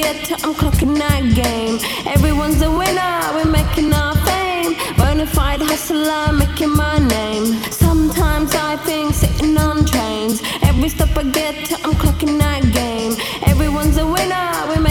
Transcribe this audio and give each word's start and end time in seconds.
get 0.00 0.24
to, 0.26 0.34
I'm 0.46 0.54
clocking 0.54 0.96
that 0.98 1.22
game. 1.34 1.76
Everyone's 2.06 2.60
a 2.62 2.70
winner, 2.70 3.14
we're 3.34 3.50
making 3.50 3.92
our 3.92 4.14
fame. 4.26 4.74
Bonafide 5.00 5.62
hustler, 5.70 6.32
making 6.32 6.74
my 6.82 6.98
name. 6.98 7.46
Sometimes 7.70 8.54
I 8.54 8.76
think 8.86 9.14
sitting 9.14 9.56
on 9.58 9.84
trains. 9.84 10.40
Every 10.62 10.88
stop 10.88 11.16
I 11.16 11.24
get 11.24 11.54
to, 11.68 11.74
I'm 11.84 11.94
clocking 12.02 12.38
that 12.38 12.62
game. 12.72 13.12
Everyone's 13.52 13.96
a 13.96 14.06
winner, 14.06 14.48
we're 14.68 14.87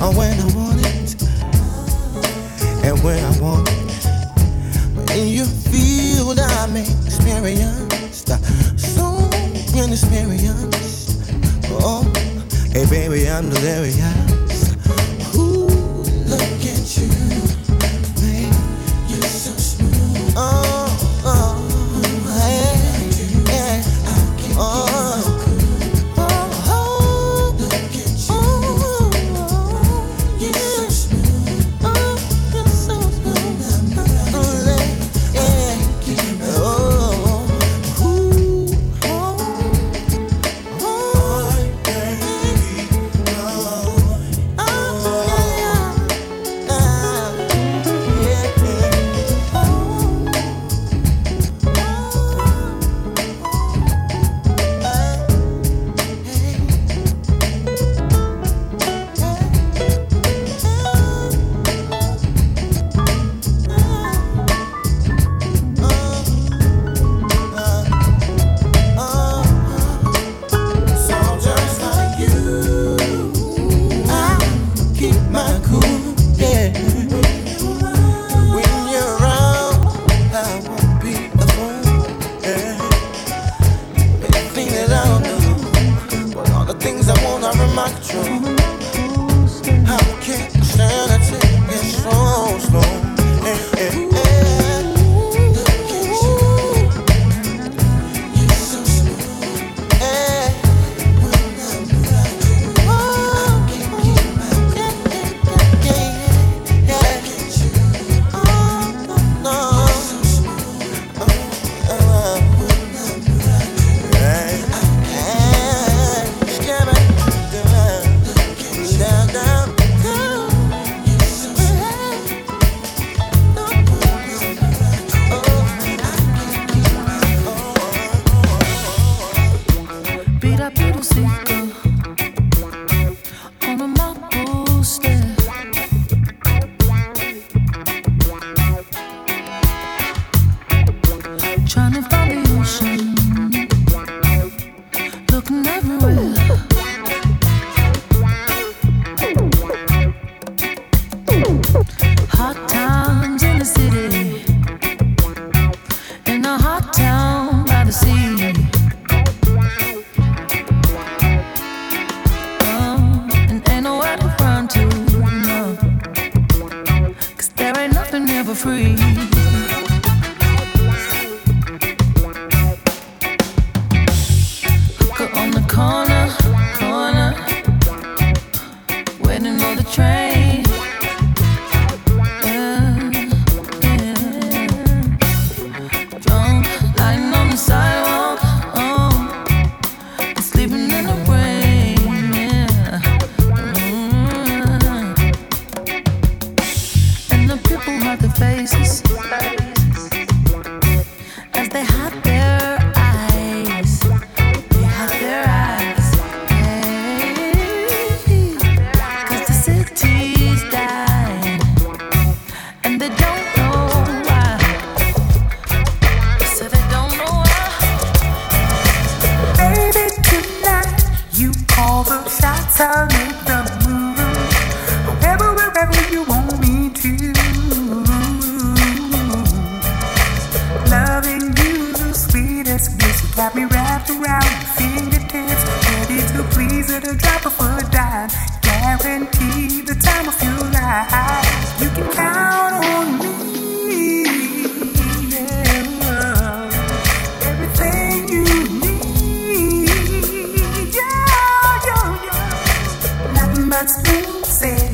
when 0.00 0.40
I'm 0.40 0.57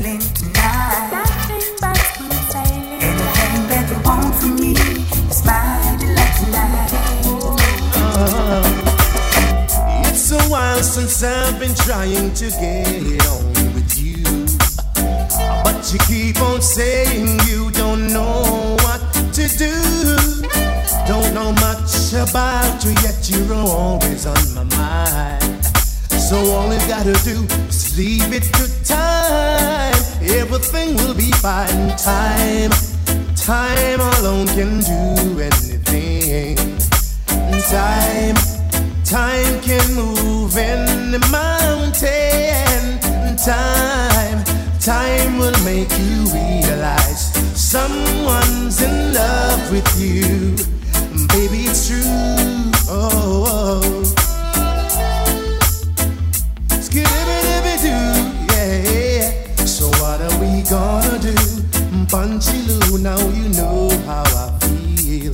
tonight. 0.01 1.09
Nothing 1.11 1.75
but. 1.79 1.99
Anything 2.55 3.67
that 3.69 3.85
you 3.89 3.97
want 4.03 4.35
from 4.35 4.55
me 4.55 4.73
tonight. 6.35 6.91
It's 10.09 10.31
a 10.31 10.41
while 10.49 10.81
since 10.81 11.23
I've 11.23 11.59
been 11.59 11.75
trying 11.75 12.33
to 12.33 12.49
get 12.49 13.27
on 13.27 13.53
with 13.73 13.97
you. 13.97 14.23
But 15.63 15.93
you 15.93 15.99
keep 16.07 16.41
on 16.41 16.61
saying 16.61 17.39
you 17.47 17.71
don't 17.71 18.07
know 18.11 18.77
what 18.81 19.01
to 19.33 19.47
do. 19.57 19.73
Don't 21.07 21.33
know 21.33 21.51
much 21.53 22.13
about 22.13 22.83
you, 22.83 22.91
yet 23.03 23.29
you're 23.29 23.53
always 23.53 24.25
on 24.25 24.53
my 24.55 24.63
mind. 24.75 25.65
So 26.09 26.37
all 26.37 26.71
I've 26.71 26.87
gotta 26.87 27.13
do 27.23 27.45
is 27.67 27.97
leave 27.97 28.33
it 28.33 28.43
to 28.43 28.83
time 28.83 29.94
everything 30.29 30.95
will 30.97 31.13
be 31.13 31.31
fine. 31.31 31.95
Time, 31.97 32.71
time 33.35 33.99
alone 34.19 34.47
can 34.47 34.79
do 34.81 35.39
anything. 35.39 36.57
Time, 37.69 38.35
time 39.03 39.61
can 39.61 39.93
move 39.93 40.55
any 40.57 41.17
mountain. 41.31 42.99
Time, 43.37 44.43
time 44.79 45.37
will 45.37 45.59
make 45.63 45.91
you 45.99 46.25
realize 46.33 47.33
someone's 47.59 48.81
in 48.81 49.13
love 49.13 49.71
with 49.71 49.89
you. 49.99 50.55
Baby, 51.27 51.65
it's 51.69 51.87
true. 51.87 52.01
oh. 52.87 53.43
oh. 53.47 53.81
oh. 53.83 54.04
Panchilou, 62.15 62.97
now 63.01 63.19
you 63.27 63.49
know 63.59 63.89
how 64.05 64.23
I 64.23 64.57
feel. 64.61 65.33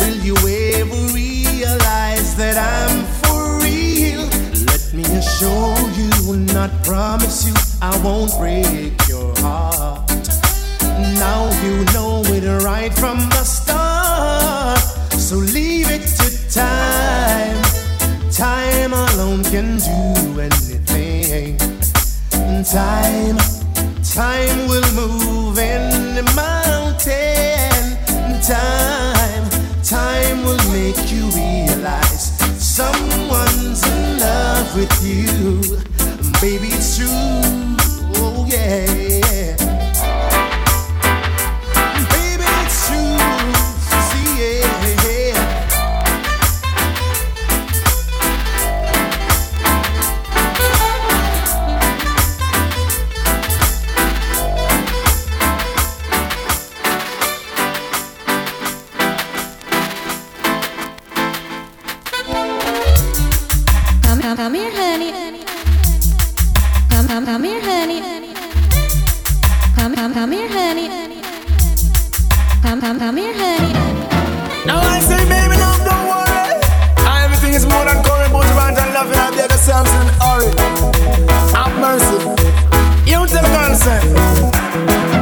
Will 0.00 0.18
you 0.26 0.34
ever 0.34 1.14
realize 1.14 2.34
that 2.34 2.56
I'm 2.58 3.04
for 3.22 3.62
real? 3.62 4.26
Let 4.66 4.92
me 4.92 5.04
assure 5.16 5.78
you, 5.94 6.38
not 6.52 6.72
promise 6.82 7.46
you, 7.46 7.54
I 7.80 7.96
won't 8.02 8.36
break 8.36 8.98
your 9.06 9.32
heart. 9.38 10.10
Now 11.22 11.48
you 11.62 11.84
know 11.94 12.24
it 12.34 12.44
right 12.64 12.92
from 12.92 13.18
the 13.30 13.44
start. 13.44 14.80
So 15.12 15.36
leave 15.36 15.88
it 15.88 16.02
to 16.18 16.28
time. 16.52 17.62
Time 18.32 18.92
alone 18.92 19.44
can 19.44 19.76
do 19.76 20.40
anything. 20.40 21.58
Time 22.64 23.38
Time 24.14 24.68
will 24.68 24.90
move 24.94 25.58
in 25.58 26.14
the 26.14 26.22
mountain. 26.34 27.96
Time, 28.42 29.48
time 29.82 30.44
will 30.44 30.56
make 30.72 31.12
you 31.12 31.28
realize 31.30 32.32
someone's 32.58 33.86
in 33.86 34.18
love 34.18 34.74
with 34.74 34.90
you. 35.04 35.60
Baby, 36.40 36.68
it's 36.68 36.96
true. 36.96 37.08
Oh, 38.16 38.46
yeah. 38.48 39.67
Come, 64.28 64.36
come 64.36 64.54
here, 64.56 64.70
honey. 64.70 65.10
Come, 66.90 67.08
come, 67.08 67.24
come 67.24 67.44
here, 67.44 67.62
honey. 67.62 68.02
Come, 69.74 69.94
come, 69.94 70.12
come 70.12 70.32
here, 70.32 70.48
honey. 70.48 70.88
Come, 72.60 72.78
come, 72.78 72.98
come 72.98 73.16
here, 73.16 73.32
honey. 73.32 73.72
Now 74.66 74.80
I 74.82 75.00
say, 75.00 75.24
baby, 75.30 75.56
no, 75.56 75.72
don't 75.80 76.08
worry. 76.12 76.60
Everything 77.24 77.54
is 77.54 77.64
more 77.64 77.86
than 77.86 78.04
curry, 78.04 78.28
but 78.30 78.44
you 78.44 78.58
and 78.60 78.92
love 78.92 79.10
and 79.10 79.34
the 79.34 79.44
other 79.44 79.56
Samson, 79.56 80.08
hurry. 80.20 80.52
Have 81.56 81.72
mercy. 81.80 82.18
You 83.10 83.26
tell 83.26 83.42
the 83.42 83.48
girl, 83.48 83.74
sir. 83.76 85.17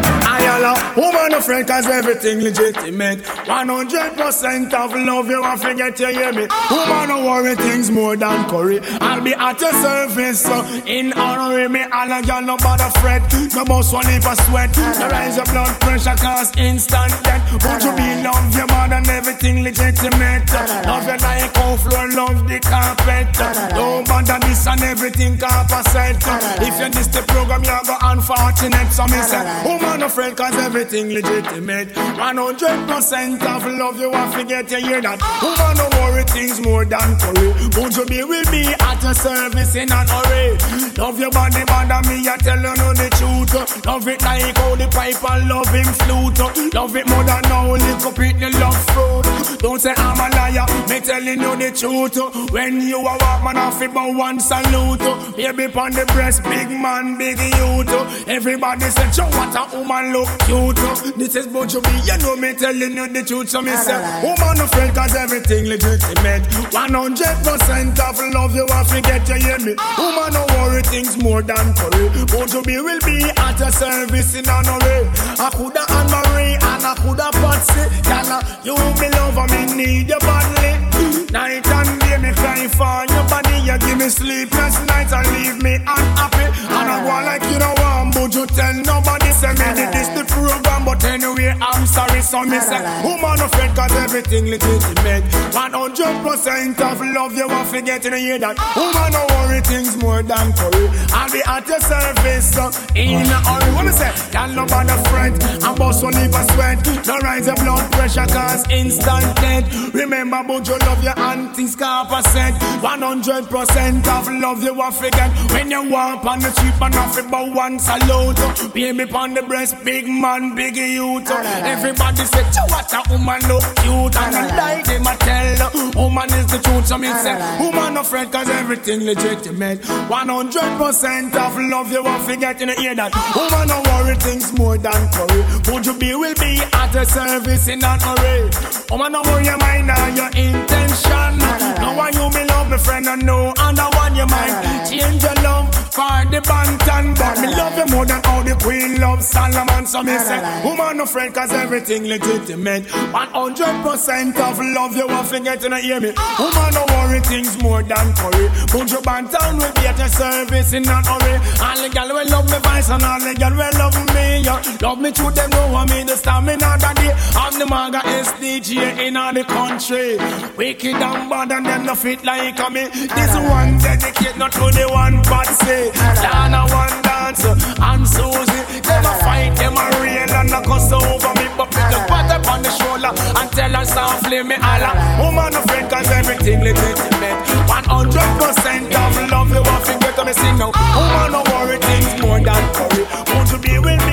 Woman 0.96 1.34
a 1.34 1.42
friend 1.42 1.68
cause 1.68 1.86
everything 1.86 2.40
legitimate. 2.40 3.18
100% 3.20 4.72
of 4.72 4.92
love 4.94 5.28
you 5.28 5.42
won't 5.42 5.60
forget 5.60 6.00
you 6.00 6.06
hear 6.06 6.32
me? 6.32 6.48
Woman 6.70 7.10
a 7.10 7.18
worry 7.22 7.54
things 7.54 7.90
more 7.90 8.16
than 8.16 8.48
curry. 8.48 8.80
I'll 9.00 9.20
be 9.20 9.34
at 9.34 9.60
your 9.60 9.72
service 9.72 10.40
so 10.40 10.64
in 10.86 11.12
honor 11.12 11.62
of 11.64 11.70
me 11.70 11.80
and 11.80 12.12
a 12.12 12.26
girl 12.26 12.40
no 12.40 12.56
bother 12.56 12.88
fret. 13.00 13.22
No 13.54 13.64
boss 13.66 13.92
one 13.92 14.08
if 14.08 14.24
I 14.26 14.34
sweat. 14.48 14.74
No 14.76 15.08
rise 15.08 15.36
your 15.36 15.44
blood 15.44 15.78
pressure 15.82 16.16
cause 16.16 16.56
instant 16.56 17.12
death. 17.22 17.44
Would 17.52 17.82
you 17.84 17.92
be 17.92 18.22
love 18.24 18.56
your 18.56 18.66
mother 18.66 18.94
and 18.96 19.08
everything 19.08 19.62
legitimate? 19.62 20.48
Love 20.88 21.04
you 21.04 21.18
like 21.20 21.58
on 21.60 21.76
floor 21.76 22.08
love 22.16 22.48
the 22.48 22.58
carpet. 22.60 23.36
Don't 23.76 24.08
bother 24.08 24.38
this 24.48 24.66
and 24.66 24.80
everything 24.80 25.36
carpet 25.36 25.84
If 26.64 26.80
you 26.80 26.88
miss 26.96 27.08
the 27.08 27.22
program 27.28 27.62
you're 27.64 27.84
go 27.84 27.96
unfortunate 28.00 28.90
So 28.92 29.04
me 29.04 29.20
say 29.20 29.44
woman 29.64 30.02
a 30.02 30.08
friend 30.08 30.34
cause 30.34 30.54
everything 30.56 30.85
legitimate. 30.92 31.88
100% 31.88 33.42
of 33.42 33.66
love 33.66 33.98
you 34.00 34.10
want 34.10 34.34
to 34.34 34.44
get 34.44 34.70
you 34.70 34.78
hear 34.78 35.00
that. 35.00 35.18
Woman 35.42 35.76
no 35.76 35.88
worry 36.00 36.24
things 36.24 36.60
more 36.60 36.84
than 36.84 37.18
curry. 37.18 37.52
Won't 37.76 37.96
you 37.96 38.06
be 38.06 38.22
with 38.24 38.50
me 38.50 38.66
at 38.66 39.02
your 39.02 39.14
service 39.14 39.74
in 39.74 39.90
an 39.90 40.06
hurry? 40.06 40.56
Love 40.96 41.18
your 41.18 41.30
body, 41.30 41.64
bother 41.66 42.08
me, 42.08 42.28
I 42.28 42.36
tell 42.38 42.56
you 42.56 42.74
know 42.76 42.92
the 42.94 43.08
truth. 43.18 43.86
Love 43.86 44.08
it 44.08 44.22
like 44.22 44.56
how 44.56 44.74
the 44.76 44.88
pipe 44.88 45.30
and 45.30 45.48
love 45.48 45.68
him 45.68 45.84
flute. 45.84 46.74
Love 46.74 46.96
it 46.96 47.08
more 47.08 47.24
than 47.24 47.42
now, 47.42 47.72
lick 47.72 48.06
up 48.06 48.14
the 48.14 48.50
love 48.60 48.80
fruit. 48.90 49.58
Don't 49.60 49.80
say 49.80 49.94
I'm 49.96 50.20
a 50.20 50.28
liar, 50.36 50.66
me 50.88 51.00
telling 51.00 51.40
you 51.40 51.56
the 51.56 51.70
truth. 51.72 52.16
When 52.52 52.80
you 52.80 53.00
a 53.00 53.02
walk, 53.02 53.44
man, 53.44 53.56
I 53.56 53.70
feel 53.78 53.90
about 53.90 54.14
one 54.14 54.40
salute. 54.40 55.00
Baby 55.36 55.66
on 55.76 55.92
the 55.92 56.04
breast, 56.12 56.42
big 56.44 56.70
man, 56.70 57.18
big 57.18 57.38
youth. 57.38 58.28
Everybody 58.28 58.84
say, 58.90 59.10
Joe, 59.10 59.28
what 59.36 59.54
a 59.54 59.76
woman 59.76 60.12
look 60.12 60.28
cute. 60.46 60.75
This 61.16 61.34
is 61.36 61.46
Buju 61.46 61.80
B, 61.82 61.88
you 62.04 62.18
know 62.18 62.36
me 62.36 62.52
telling 62.54 62.92
you 62.92 63.08
the 63.08 63.22
truth. 63.24 63.48
So 63.48 63.62
me 63.62 63.74
say, 63.76 63.96
woman 64.22 64.58
no 64.58 64.66
friend, 64.66 64.94
cause 64.94 65.14
everything 65.14 65.66
legitimate. 65.66 66.42
100% 66.70 67.98
of 68.00 68.34
love 68.34 68.54
you 68.54 68.66
have 68.68 68.88
to 68.88 69.00
get, 69.00 69.28
you 69.28 69.34
hear 69.40 69.58
me? 69.58 69.74
Ah. 69.78 69.96
Woman 69.96 70.32
no 70.34 70.42
worry 70.60 70.82
things 70.82 71.16
more 71.22 71.42
than 71.42 71.72
curry. 71.74 72.08
Buju 72.28 72.64
B 72.66 72.76
will 72.80 73.00
be 73.04 73.24
at 73.36 73.58
your 73.58 73.72
service 73.72 74.34
in 74.34 74.48
an 74.48 74.64
hurry. 74.64 75.08
I 75.40 75.50
coulda 75.56 75.84
Anne 75.88 76.10
Marie 76.12 76.54
and 76.60 76.84
I 76.84 76.94
coulda 77.00 77.28
Patsy. 77.32 77.84
Can 78.04 78.28
you 78.64 78.76
be 79.00 79.08
love 79.16 79.40
me 79.50 79.60
need 79.74 80.08
you 80.08 80.18
badly. 80.20 80.72
Night 81.32 81.66
and 81.66 82.00
day 82.00 82.18
me 82.18 82.32
cry 82.34 82.68
for 82.68 83.04
your 83.12 83.24
body. 83.28 83.55
You 83.66 83.76
give 83.78 83.98
me 83.98 84.08
sleepless 84.08 84.78
nights 84.86 85.12
and 85.12 85.26
leave 85.34 85.60
me 85.60 85.74
unhappy. 85.74 86.46
And 86.70 86.86
I 86.88 87.02
want 87.04 87.26
like 87.26 87.42
you 87.50 87.58
know 87.58 87.74
one, 87.82 88.10
but 88.14 88.32
you 88.32 88.46
tell 88.46 88.74
nobody. 88.86 89.32
Say 89.32 89.50
me 89.58 89.68
did 89.74 89.90
this 89.92 90.08
the 90.14 90.24
program, 90.32 90.84
but 90.84 91.02
anyway 91.04 91.52
I'm 91.60 91.84
sorry. 91.84 92.22
So 92.22 92.42
me 92.44 92.60
say, 92.60 92.78
woman 93.02 93.42
fed 93.50 93.74
cause 93.74 93.92
everything 93.92 94.46
legitimate. 94.46 95.24
100% 95.50 96.80
of 96.80 97.00
love 97.00 97.34
you 97.34 97.48
want 97.48 97.68
to 97.74 97.82
get 97.82 98.04
in 98.06 98.12
the 98.12 98.18
hear 98.18 98.38
that. 98.38 98.54
Woman 98.78 99.10
no 99.10 99.26
worry 99.34 99.60
things 99.60 99.96
more 99.98 100.22
than 100.22 100.52
curry. 100.54 100.86
I'll 101.10 101.32
be 101.32 101.42
at 101.42 101.66
your 101.66 101.80
service 101.80 102.54
so 102.54 102.70
in 102.94 103.26
a 103.26 103.38
hurry. 103.50 103.74
What 103.74 103.84
me 103.86 103.92
say? 103.92 104.12
Tell 104.30 104.48
nobody 104.48 104.94
friend. 105.10 105.34
I'm 105.64 105.74
boss 105.74 106.02
will 106.02 106.10
leave 106.10 106.32
a 106.32 106.44
sweat. 106.54 106.86
No 107.06 107.18
rise 107.18 107.46
your 107.46 107.56
blood 107.56 107.90
pressure 107.92 108.26
cause 108.26 108.62
instant 108.70 109.26
dead. 109.42 109.66
Remember 109.92 110.38
about 110.38 110.68
your 110.68 110.78
love 110.78 111.02
your 111.02 111.18
aunties 111.18 111.74
car 111.74 112.06
percent. 112.06 112.54
100% 112.80 113.55
of 113.62 114.28
love 114.28 114.62
you 114.62 114.74
want 114.74 114.94
to 114.96 115.10
get. 115.10 115.30
When 115.52 115.70
you 115.70 115.88
walk 115.90 116.24
on 116.24 116.40
the 116.40 116.50
street 116.50 116.74
and 116.80 116.94
off 116.94 117.18
about 117.18 117.54
one 117.54 117.78
salute. 117.78 118.74
Baby 118.74 119.04
on 119.12 119.34
the 119.34 119.42
breast, 119.42 119.82
big 119.84 120.06
man, 120.06 120.54
big 120.54 120.76
youth. 120.76 121.30
Everybody 121.30 122.24
say, 122.24 122.42
what 122.68 122.92
a 122.92 123.02
woman 123.10 123.40
look 123.48 123.64
cute. 123.76 124.16
And 124.16 124.36
I 124.36 124.56
like 124.56 124.84
them, 124.84 125.06
I 125.06 125.16
tell 125.16 125.70
woman 125.94 126.32
is 126.34 126.46
the 126.46 126.58
truth. 126.58 126.86
So 126.86 126.98
me 126.98 127.08
say, 127.08 127.34
woman 127.58 127.94
no 127.94 128.02
friend 128.02 128.30
cause 128.30 128.48
everything 128.50 129.04
legitimate. 129.04 129.80
100% 129.80 131.34
of 131.34 131.58
love 131.58 131.92
you 131.92 132.04
want 132.04 132.28
to 132.28 132.36
get 132.36 132.60
in 132.60 132.68
the 132.68 132.80
ear 132.80 132.94
that. 132.94 133.12
Woman 133.34 133.68
no 133.68 133.80
worry 133.90 134.16
things 134.16 134.52
more 134.58 134.76
than 134.76 135.08
curry. 135.12 135.42
Would 135.72 135.86
you 135.86 135.94
be, 135.98 136.14
will 136.14 136.34
be 136.34 136.60
at 136.72 136.94
a 136.94 137.06
service 137.06 137.68
in 137.68 137.82
an 137.82 138.00
hurry. 138.00 138.50
Woman 138.90 139.12
no 139.12 139.22
worry 139.22 139.44
your 139.46 139.58
mind 139.58 139.90
and 139.90 140.16
your 140.16 140.30
intention. 140.36 141.38
No 141.80 141.94
one 141.96 142.12
you 142.12 142.30
be 142.30 142.44
love 142.44 142.70
me 142.70 142.78
friend 142.78 143.06
and 143.56 143.76
no 143.76 143.86
other 143.86 143.96
one 143.96 144.16
you 144.16 144.26
mind. 144.26 144.88
Change 144.88 145.22
your 145.22 145.34
love 145.42 145.74
for 145.92 146.24
the 146.30 146.40
bantan. 146.42 147.16
But 147.16 147.40
me 147.40 147.48
love 147.48 147.76
you 147.78 147.86
more 147.94 148.06
than 148.06 148.20
all 148.26 148.42
the 148.42 148.54
queen 148.56 149.00
love 149.00 149.22
Solomon. 149.22 149.86
So 149.86 150.02
me 150.02 150.18
say, 150.18 150.40
woman 150.64 150.98
no 150.98 151.06
friend 151.06 151.34
cause 151.34 151.52
everything 151.52 152.04
legitimate. 152.06 152.84
100% 152.84 154.36
of 154.38 154.58
love 154.58 154.96
you 154.96 155.06
want 155.06 155.28
to 155.28 155.40
get 155.40 155.64
in 155.64 155.72
hear 155.72 156.00
me. 156.00 156.12
Ah. 156.16 156.36
Woman 156.42 156.74
no 156.74 156.84
worry 156.94 157.20
things 157.20 157.60
more 157.62 157.82
than 157.82 158.12
curry. 158.14 158.48
Buju 158.72 159.02
Banton 159.02 159.60
at 159.62 159.98
your 159.98 160.08
service 160.08 160.72
in 160.72 160.88
an 160.88 161.04
hurry. 161.04 161.36
All 161.60 161.76
the 161.82 161.88
gal 161.92 162.08
will 162.08 162.28
love 162.28 162.50
me 162.50 162.58
voice 162.58 162.90
and 162.90 163.02
all 163.02 163.20
the 163.20 163.34
gal 163.34 163.52
will 163.52 163.78
love 163.78 163.96
me. 164.14 164.42
Yeah. 164.42 164.62
Love 164.82 165.00
me 165.00 165.10
through 165.10 165.32
them 165.32 165.50
know 165.50 165.72
what 165.72 165.90
me 165.90 166.04
the 166.04 166.16
stamina 166.16 166.75
daddy. 167.68 167.86
I'm 167.86 167.92
the 167.92 167.98
maga 167.98 167.98
SDG 167.98 169.06
in 169.06 169.16
all 169.16 169.32
the 169.32 169.44
country. 169.44 170.16
Wicked 170.56 170.96
and 170.96 171.30
bad 171.30 171.52
and 171.52 171.66
them 171.66 171.86
no 171.86 171.94
fit 171.94 172.24
like 172.24 172.58
me. 172.72 172.88
This 172.88 173.34
one 173.36 173.78
dedicate 173.78 174.36
not 174.36 174.52
to 174.52 174.70
the 174.70 174.88
one 174.90 175.22
but 175.22 175.46
say. 175.46 175.90
Dana 175.92 176.66
one 176.68 177.02
dance 177.02 177.44
and 177.44 178.06
Susie. 178.06 178.80
Them 178.80 179.04
a 179.04 179.14
fight, 179.20 179.56
them 179.56 179.76
a 179.76 179.84
rain 180.00 180.30
and 180.30 180.52
a 180.52 180.62
cuss 180.62 180.92
over 180.92 181.34
me. 181.34 181.46
But 181.56 181.70
pick 181.70 181.88
the 181.90 182.04
pat 182.08 182.30
up 182.30 182.46
on 182.52 182.62
the 182.62 182.70
shoulder 182.70 183.12
and 183.38 183.50
tell 183.52 183.70
her 183.70 183.84
softly 183.84 184.42
me 184.42 184.56
holla. 184.58 184.92
Woman 185.22 185.52
no 185.52 185.60
friend 185.62 185.90
cause 185.90 186.10
everything 186.10 186.60
legitimate. 186.60 187.38
100% 187.66 188.94
of 188.94 189.30
love 189.30 189.50
you 189.50 189.62
want 189.62 189.84
to 189.86 189.98
get 189.98 190.18
on 190.18 190.26
me 190.26 190.32
sing 190.32 190.58
now. 190.58 190.72
Woman 190.94 191.32
no 191.32 191.42
worry 191.50 191.78
things 191.78 192.22
more 192.22 192.40
than 192.40 192.64
curry. 192.74 193.04
Want 193.34 193.48
to 193.50 193.58
be 193.58 193.78
with 193.78 194.05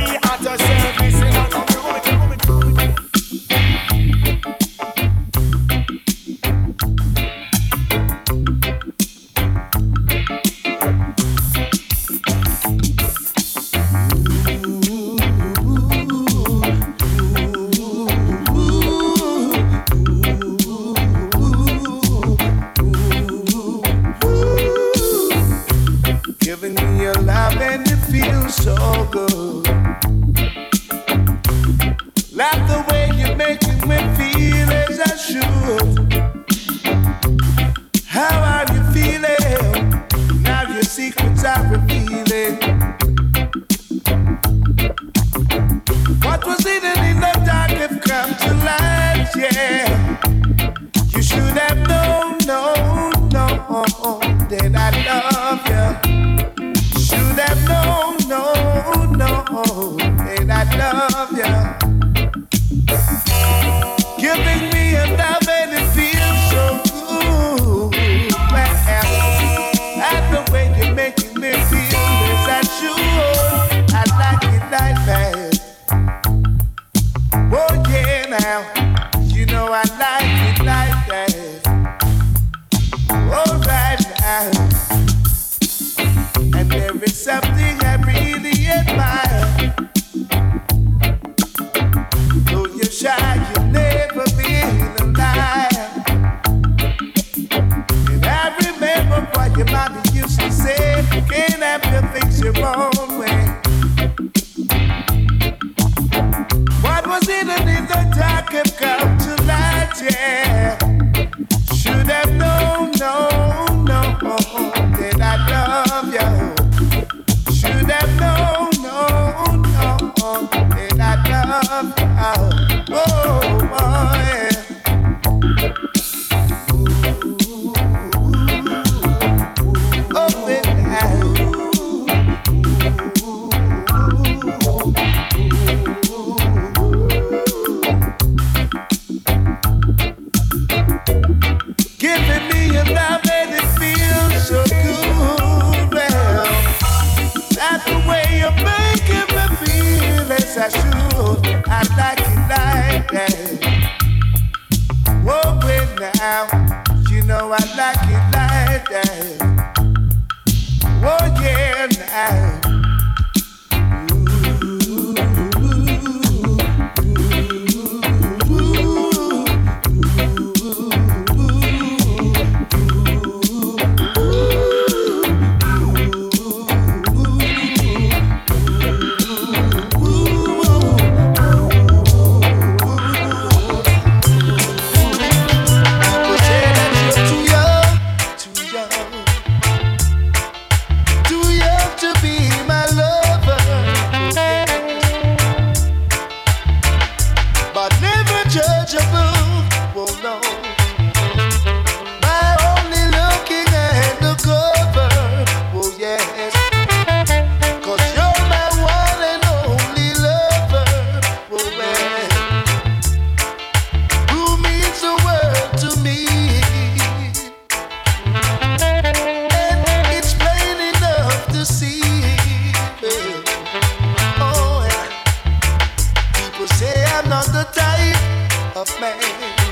yours, 228.85 229.62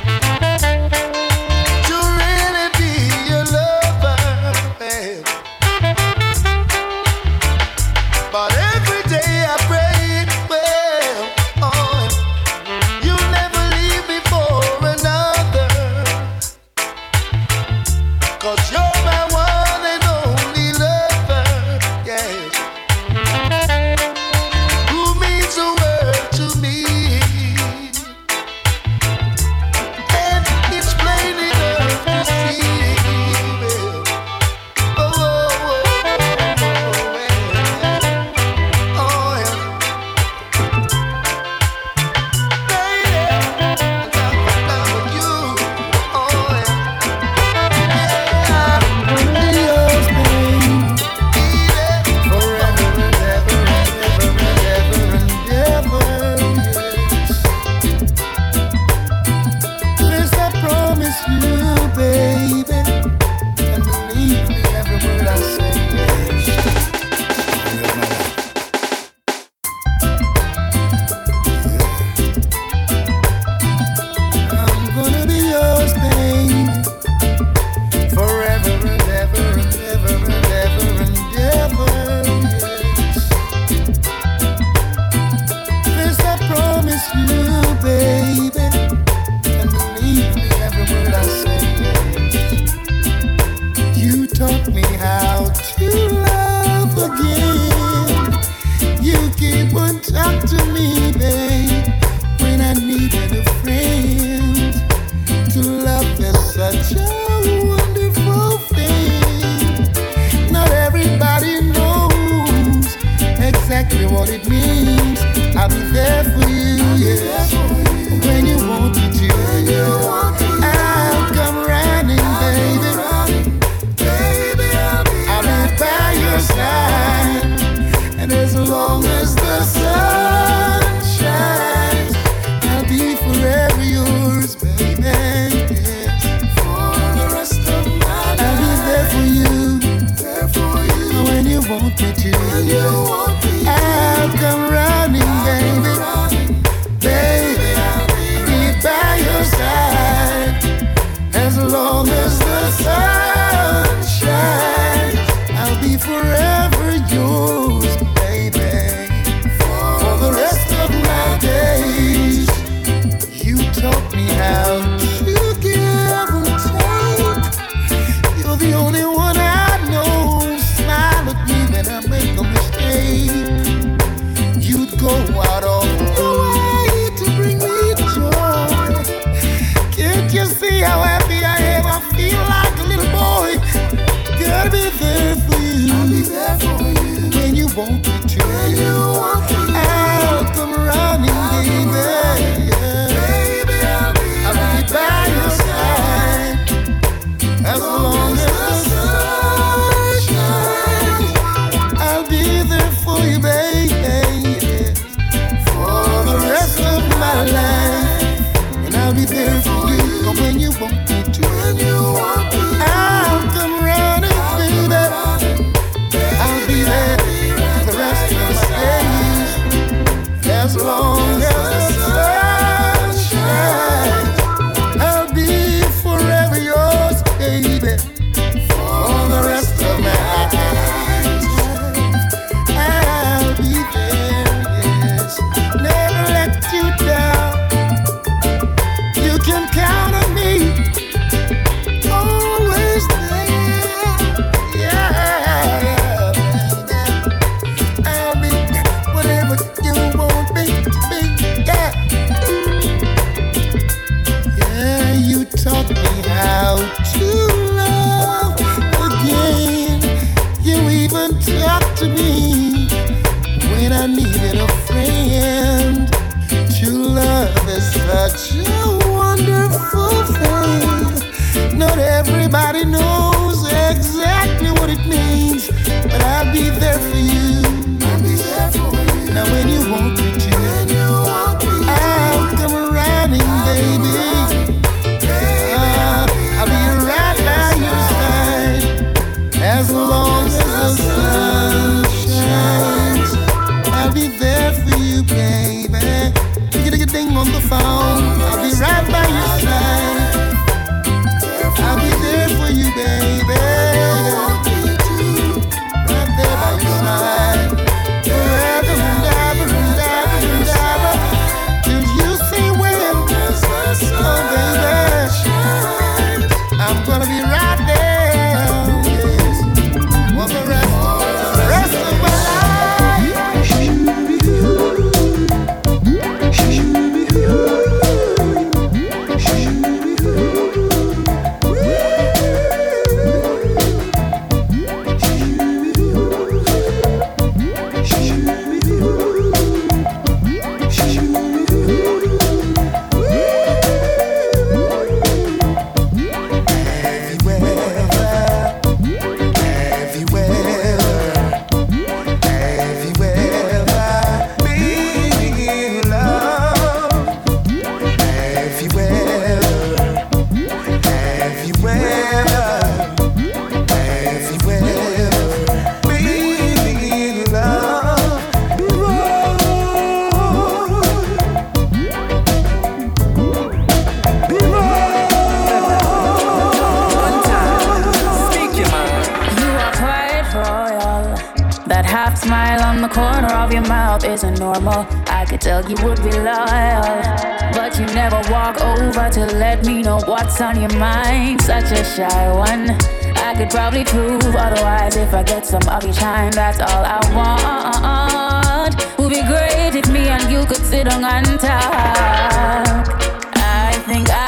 I'm 316.91 317.05
gonna 317.05 317.25
be 317.25 317.50
That 382.01 382.09
half 382.09 382.37
smile 382.43 382.81
on 382.81 382.99
the 382.99 383.07
corner 383.07 383.53
of 383.53 383.71
your 383.71 383.83
mouth 383.83 384.25
isn't 384.25 384.57
normal. 384.57 385.05
I 385.27 385.45
could 385.45 385.61
tell 385.61 385.87
you 385.87 385.95
would 386.03 386.17
be 386.23 386.31
loyal, 386.31 387.21
but 387.77 387.93
you 387.99 388.07
never 388.17 388.41
walk 388.49 388.81
over 388.81 389.29
to 389.29 389.45
let 389.57 389.85
me 389.85 390.01
know 390.01 390.19
what's 390.25 390.59
on 390.61 390.81
your 390.81 390.91
mind. 390.97 391.61
Such 391.61 391.91
a 391.91 392.03
shy 392.03 392.51
one. 392.51 392.89
I 393.37 393.53
could 393.55 393.69
probably 393.69 394.03
prove 394.03 394.43
otherwise 394.55 395.15
if 395.15 395.31
I 395.31 395.43
get 395.43 395.63
some 395.63 395.87
of 395.87 396.03
your 396.03 396.13
time. 396.13 396.49
That's 396.53 396.79
all 396.79 397.05
I 397.05 397.21
want. 397.37 398.95
Would 399.19 399.29
be 399.29 399.43
great 399.43 399.93
if 399.93 400.09
me 400.11 400.27
and 400.29 400.51
you 400.51 400.65
could 400.65 400.83
sit 400.83 401.07
on 401.07 401.23
and 401.23 401.59
talk. 401.59 403.05
I 403.53 403.93
think 404.07 404.27
I 404.31 404.40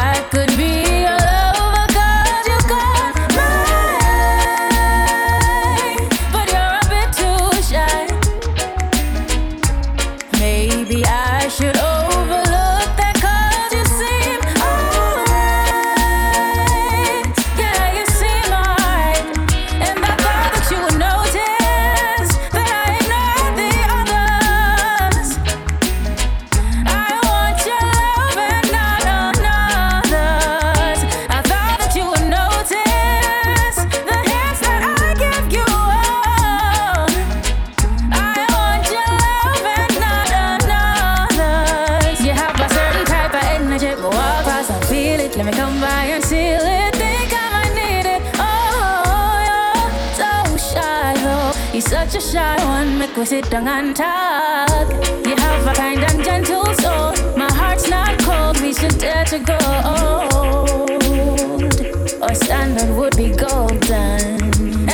shy 52.34 52.66
one, 52.66 52.98
make 52.98 53.16
we 53.16 53.26
sit 53.26 53.48
down 53.52 53.68
and 53.68 53.96
talk. 53.96 54.90
You 55.28 55.36
have 55.36 55.68
a 55.68 55.74
kind 55.76 56.04
and 56.04 56.24
gentle 56.24 56.66
soul. 56.82 57.14
My 57.38 57.52
heart's 57.60 57.88
not 57.88 58.18
cold, 58.24 58.60
we 58.60 58.74
should 58.74 58.98
dare 58.98 59.26
to 59.26 59.38
go. 59.38 59.60
Our 62.26 62.36
standard 62.36 62.92
would 62.98 63.16
be 63.16 63.30
golden. 63.30 64.93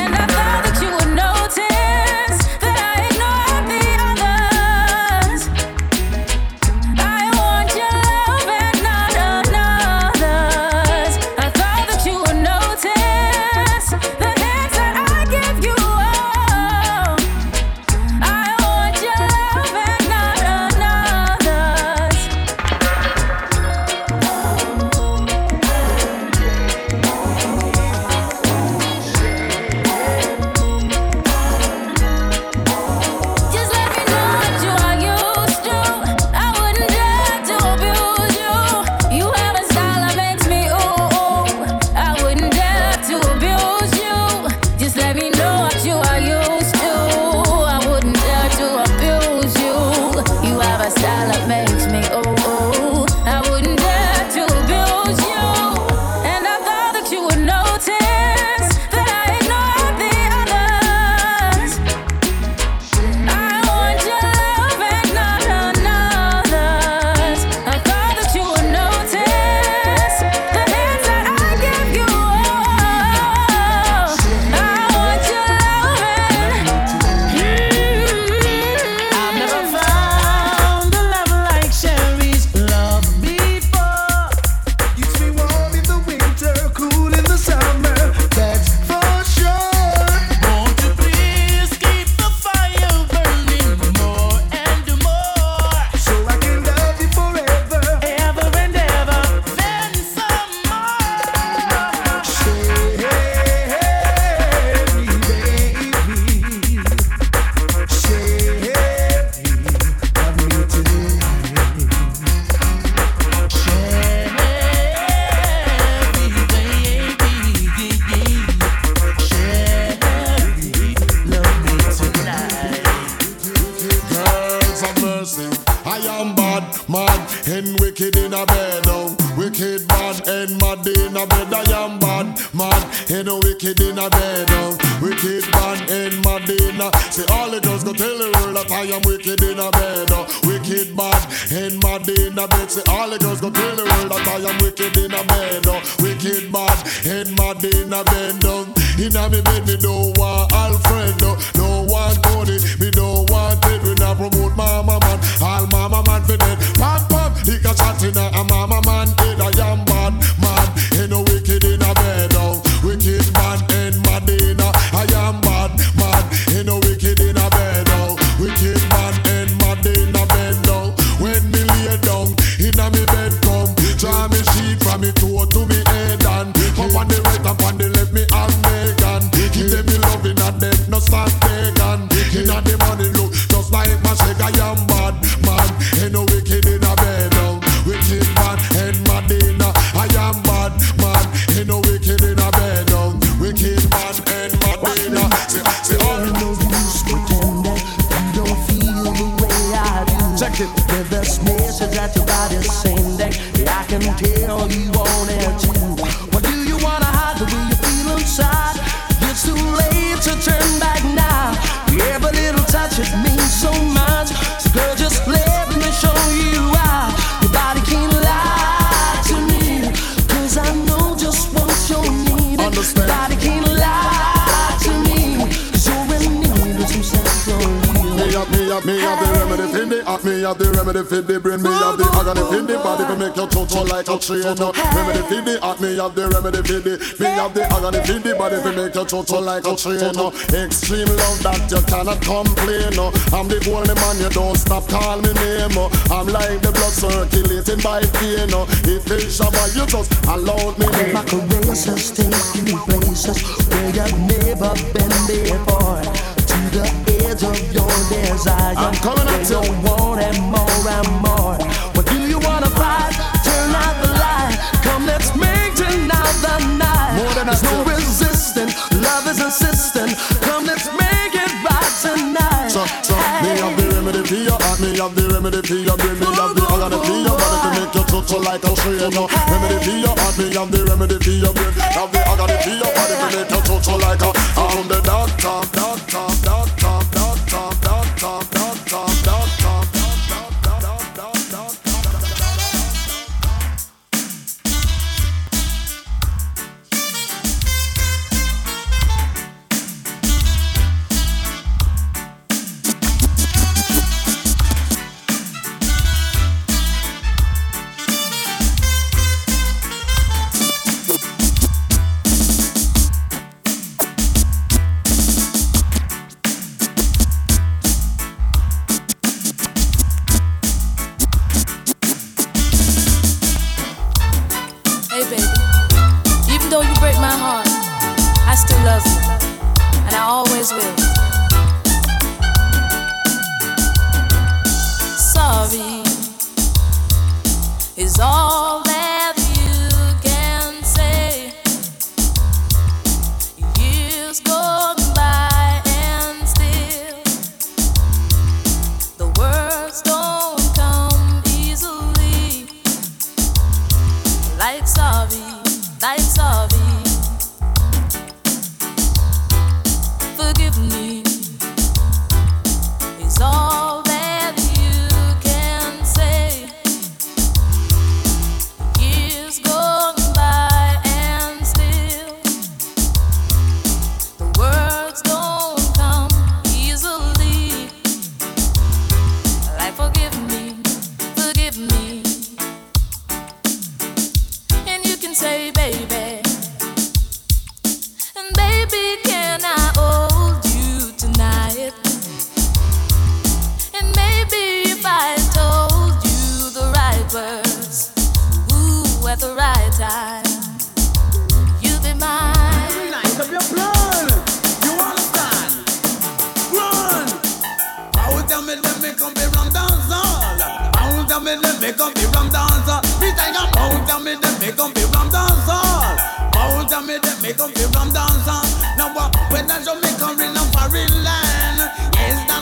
Cause 230.19 230.25
me 230.25 230.41
have 230.41 230.57
the 230.57 230.67
remedy 230.75 231.03
for 231.07 231.21
the 231.21 231.39
brain, 231.39 231.63
me 231.63 231.71
have 231.71 231.95
the 231.95 232.03
agony 232.11 232.43
for 232.43 232.59
the 232.67 232.75
body 232.83 233.07
to 233.07 233.15
make 233.15 233.35
you 233.39 233.47
chocho 233.47 233.87
like 233.87 234.09
a 234.11 234.19
tree. 234.19 234.43
No 234.59 234.75
remedy 234.91 235.23
for 235.23 235.39
the 235.39 235.55
heart, 235.63 235.79
me 235.79 235.95
have 235.95 236.11
the 236.11 236.27
remedy 236.27 236.59
for 236.59 236.79
the. 236.83 236.99
Me 237.23 237.27
have 237.39 237.53
the 237.55 237.63
agony 237.63 238.03
for 238.03 238.19
the 238.19 238.35
body 238.35 238.59
to 238.59 238.71
make 238.75 238.95
you 238.95 239.05
chocho 239.07 239.39
like 239.39 239.63
a 239.63 239.71
tree. 239.79 239.95
No 240.11 240.35
extreme 240.51 241.07
love 241.07 241.39
that 241.39 241.63
you 241.71 241.79
cannot 241.87 242.19
complain. 242.19 242.91
No, 242.99 243.15
I'm 243.31 243.47
the 243.47 243.63
only 243.71 243.95
man 243.95 244.19
you 244.19 244.27
don't 244.35 244.59
stop 244.59 244.91
call 244.91 245.23
me 245.23 245.31
name. 245.39 245.71
No, 245.71 245.87
I'm 246.11 246.27
like 246.27 246.59
the 246.59 246.75
blood 246.75 246.91
circulating 246.91 247.79
by 247.79 248.03
pain. 248.19 248.51
No, 248.51 248.67
if 248.91 249.07
it's 249.07 249.39
Shabbat, 249.39 249.71
you 249.71 249.87
just 249.87 250.11
allow 250.27 250.75
me. 250.75 250.87
Like 251.15 251.31
a 251.31 251.39
racist 251.47 252.19
in 252.19 252.75
places 252.75 253.39
where 253.71 253.87
you've 253.95 254.19
never 254.27 254.75
been 254.91 255.15
before 255.31 256.28
the 256.71 256.85
edge 257.25 257.43
of 257.43 257.57
your 257.73 257.89
desire. 258.09 258.77
I'm 258.77 258.93
coming 259.01 259.27
up 259.27 259.41
to 259.49 259.57
you 259.65 259.73
want 259.81 260.21
it 260.21 260.37
more 260.41 260.85
and 260.85 261.09
more. 261.25 261.57
What 261.97 262.05
do 262.05 262.19
you 262.27 262.37
wanna 262.39 262.69
fight? 262.77 263.13
Turn 263.41 263.73
out 263.73 263.95
the 264.01 264.11
light. 264.13 264.57
Come, 264.85 265.05
let's 265.05 265.33
make 265.35 265.73
tonight 265.73 266.35
the 266.45 266.57
night. 266.77 267.17
More 267.17 267.33
than 267.33 267.47
There's 267.47 267.63
no 267.63 267.83
resisting. 267.85 268.69
Love 269.01 269.25
is 269.27 269.41
insistent. 269.41 270.13
Come, 270.45 270.65
let's 270.65 270.85
make 270.93 271.33
it 271.33 271.51
right 271.65 271.93
tonight. 272.01 272.69
So, 272.69 272.85
so, 273.01 273.15
hey. 273.15 273.41
me 273.43 273.51
have 273.61 273.75
the 273.77 273.85
remedy 273.95 274.21
for 274.27 274.35
your 274.35 274.59
heart. 274.61 274.79
Me 274.79 274.97
have 274.97 275.13
the 275.15 275.25
remedy 275.33 275.61
for 275.65 275.79
your 275.79 275.97
brain. 275.97 276.19
Me 276.21 276.29
have 276.37 276.53
the 276.53 276.63
organ 276.69 276.93
for 277.01 277.17
your 277.17 277.33
body 277.33 277.57
to 277.65 277.69
make 277.81 277.93
you 277.97 278.03
touch 278.05 278.31
like 278.45 278.63
a 278.63 278.71
stranger. 278.77 279.25
Hey. 279.25 279.51
Remedy 279.53 279.77
for 279.85 279.97
your 280.05 280.15
heart. 280.17 280.35
Me 280.37 280.45
have 280.53 280.69
the 280.69 280.79
remedy 280.85 281.17
for 281.17 281.33
your 281.33 281.53
brain. 281.53 281.73
Have 281.97 282.11
the 282.13 282.21
organ 282.29 282.57
for 282.61 282.73
your 282.77 282.91
body 282.93 283.15
to 283.17 283.27
make 283.33 283.49
you 283.49 283.61
touch 283.65 283.87
like 283.89 284.21
a. 284.21 284.29
I'm 284.59 284.87
the 284.87 285.01
doctor. 285.01 285.88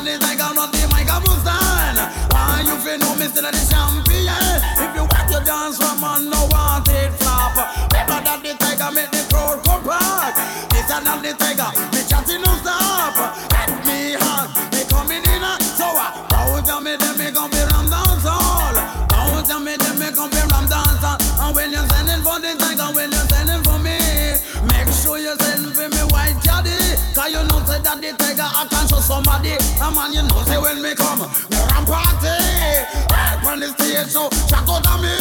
the 0.08 0.18
tiger, 0.20 0.54
not 0.56 0.72
the 0.72 0.88
mic, 0.88 1.12
I'm 1.12 1.22
Busan. 1.22 1.98
Why 2.32 2.64
you 2.64 2.76
feel 2.80 2.98
no 2.98 3.16
me 3.16 3.28
still 3.28 3.44
the 3.44 3.62
champion? 3.68 4.32
If 4.80 4.96
you 4.96 5.04
want 5.04 5.28
to 5.32 5.40
dance, 5.44 5.80
one 5.80 6.00
man, 6.00 6.30
no 6.30 6.48
want 6.48 6.88
it 6.90 7.12
flop. 7.20 7.56
Better 7.92 8.20
than 8.24 8.40
the 8.44 8.54
tiger, 8.56 8.92
make 8.96 9.12
the 9.12 9.22
crowd 9.30 9.64
come 9.66 9.84
back. 9.84 10.36
This 10.72 10.90
and 10.92 11.04
not 11.04 11.22
the 11.22 11.34
tiger, 11.34 11.70
me 11.92 12.02
chatting 12.08 12.42
no 12.42 12.52
stop. 12.64 13.57
Somebody. 29.38 29.58
A 29.82 29.92
man 29.92 30.14
you 30.14 30.24
know 30.24 30.44
say 30.44 30.58
when 30.58 30.82
me 30.82 30.96
come, 30.96 31.20
me 31.20 31.58
ram 31.70 31.86
party. 31.86 32.34
Right 33.10 33.40
on 33.46 33.60
the 33.60 33.68
stage 33.68 34.08
so 34.08 34.30
shout 34.48 34.68
out 34.70 34.84
to 34.84 35.02
me. 35.02 35.14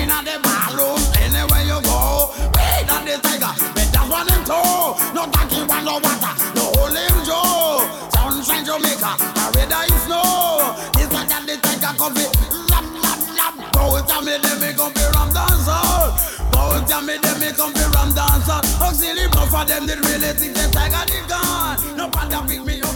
In 0.00 0.08
the 0.08 0.38
ballroom, 0.42 0.98
anywhere 1.20 1.62
you 1.62 1.80
go. 1.82 2.30
Wait 2.54 2.90
on 2.90 3.04
the 3.04 3.18
tiger, 3.22 3.52
me 3.74 3.84
that's 3.90 4.08
one 4.08 4.28
him 4.28 4.44
too. 4.44 5.14
No 5.14 5.26
donkey 5.30 5.62
want 5.66 5.84
no 5.84 5.94
water, 6.02 6.34
no 6.54 6.64
him 6.90 7.16
Joe. 7.24 7.86
Sunshine 8.10 8.64
Jamaica, 8.64 9.16
I 9.18 9.52
read 9.54 9.72
I 9.72 9.86
snow. 10.06 10.74
This 10.94 11.12
like 11.12 11.28
that 11.28 11.46
the 11.46 11.56
tiger 11.62 11.94
coffee. 11.98 12.28
Lap 12.70 12.86
lap 13.02 13.20
lap. 13.34 13.54
Go 13.72 14.00
tell 14.06 14.22
me 14.22 14.38
them 14.38 14.60
me 14.60 14.72
gon' 14.72 14.92
be 14.94 15.02
ram 15.14 15.30
dancer. 15.32 15.82
Go 16.52 16.82
tell 16.86 17.02
me 17.02 17.16
them 17.18 17.38
me 17.40 17.50
gon' 17.52 17.72
be 17.72 17.84
ram 17.94 18.14
dancer. 18.14 18.60
Auxiliary 18.82 19.28
but 19.32 19.46
for 19.46 19.64
them 19.64 19.86
they 19.86 19.96
really 19.96 20.32
think 20.34 20.54
the 20.54 20.66
tiger 20.70 21.02
is 21.10 21.26
gone. 21.26 21.96
No 21.96 22.08
bother 22.08 22.42
pick 22.46 22.62
me 22.64 22.80
up. 22.82 22.91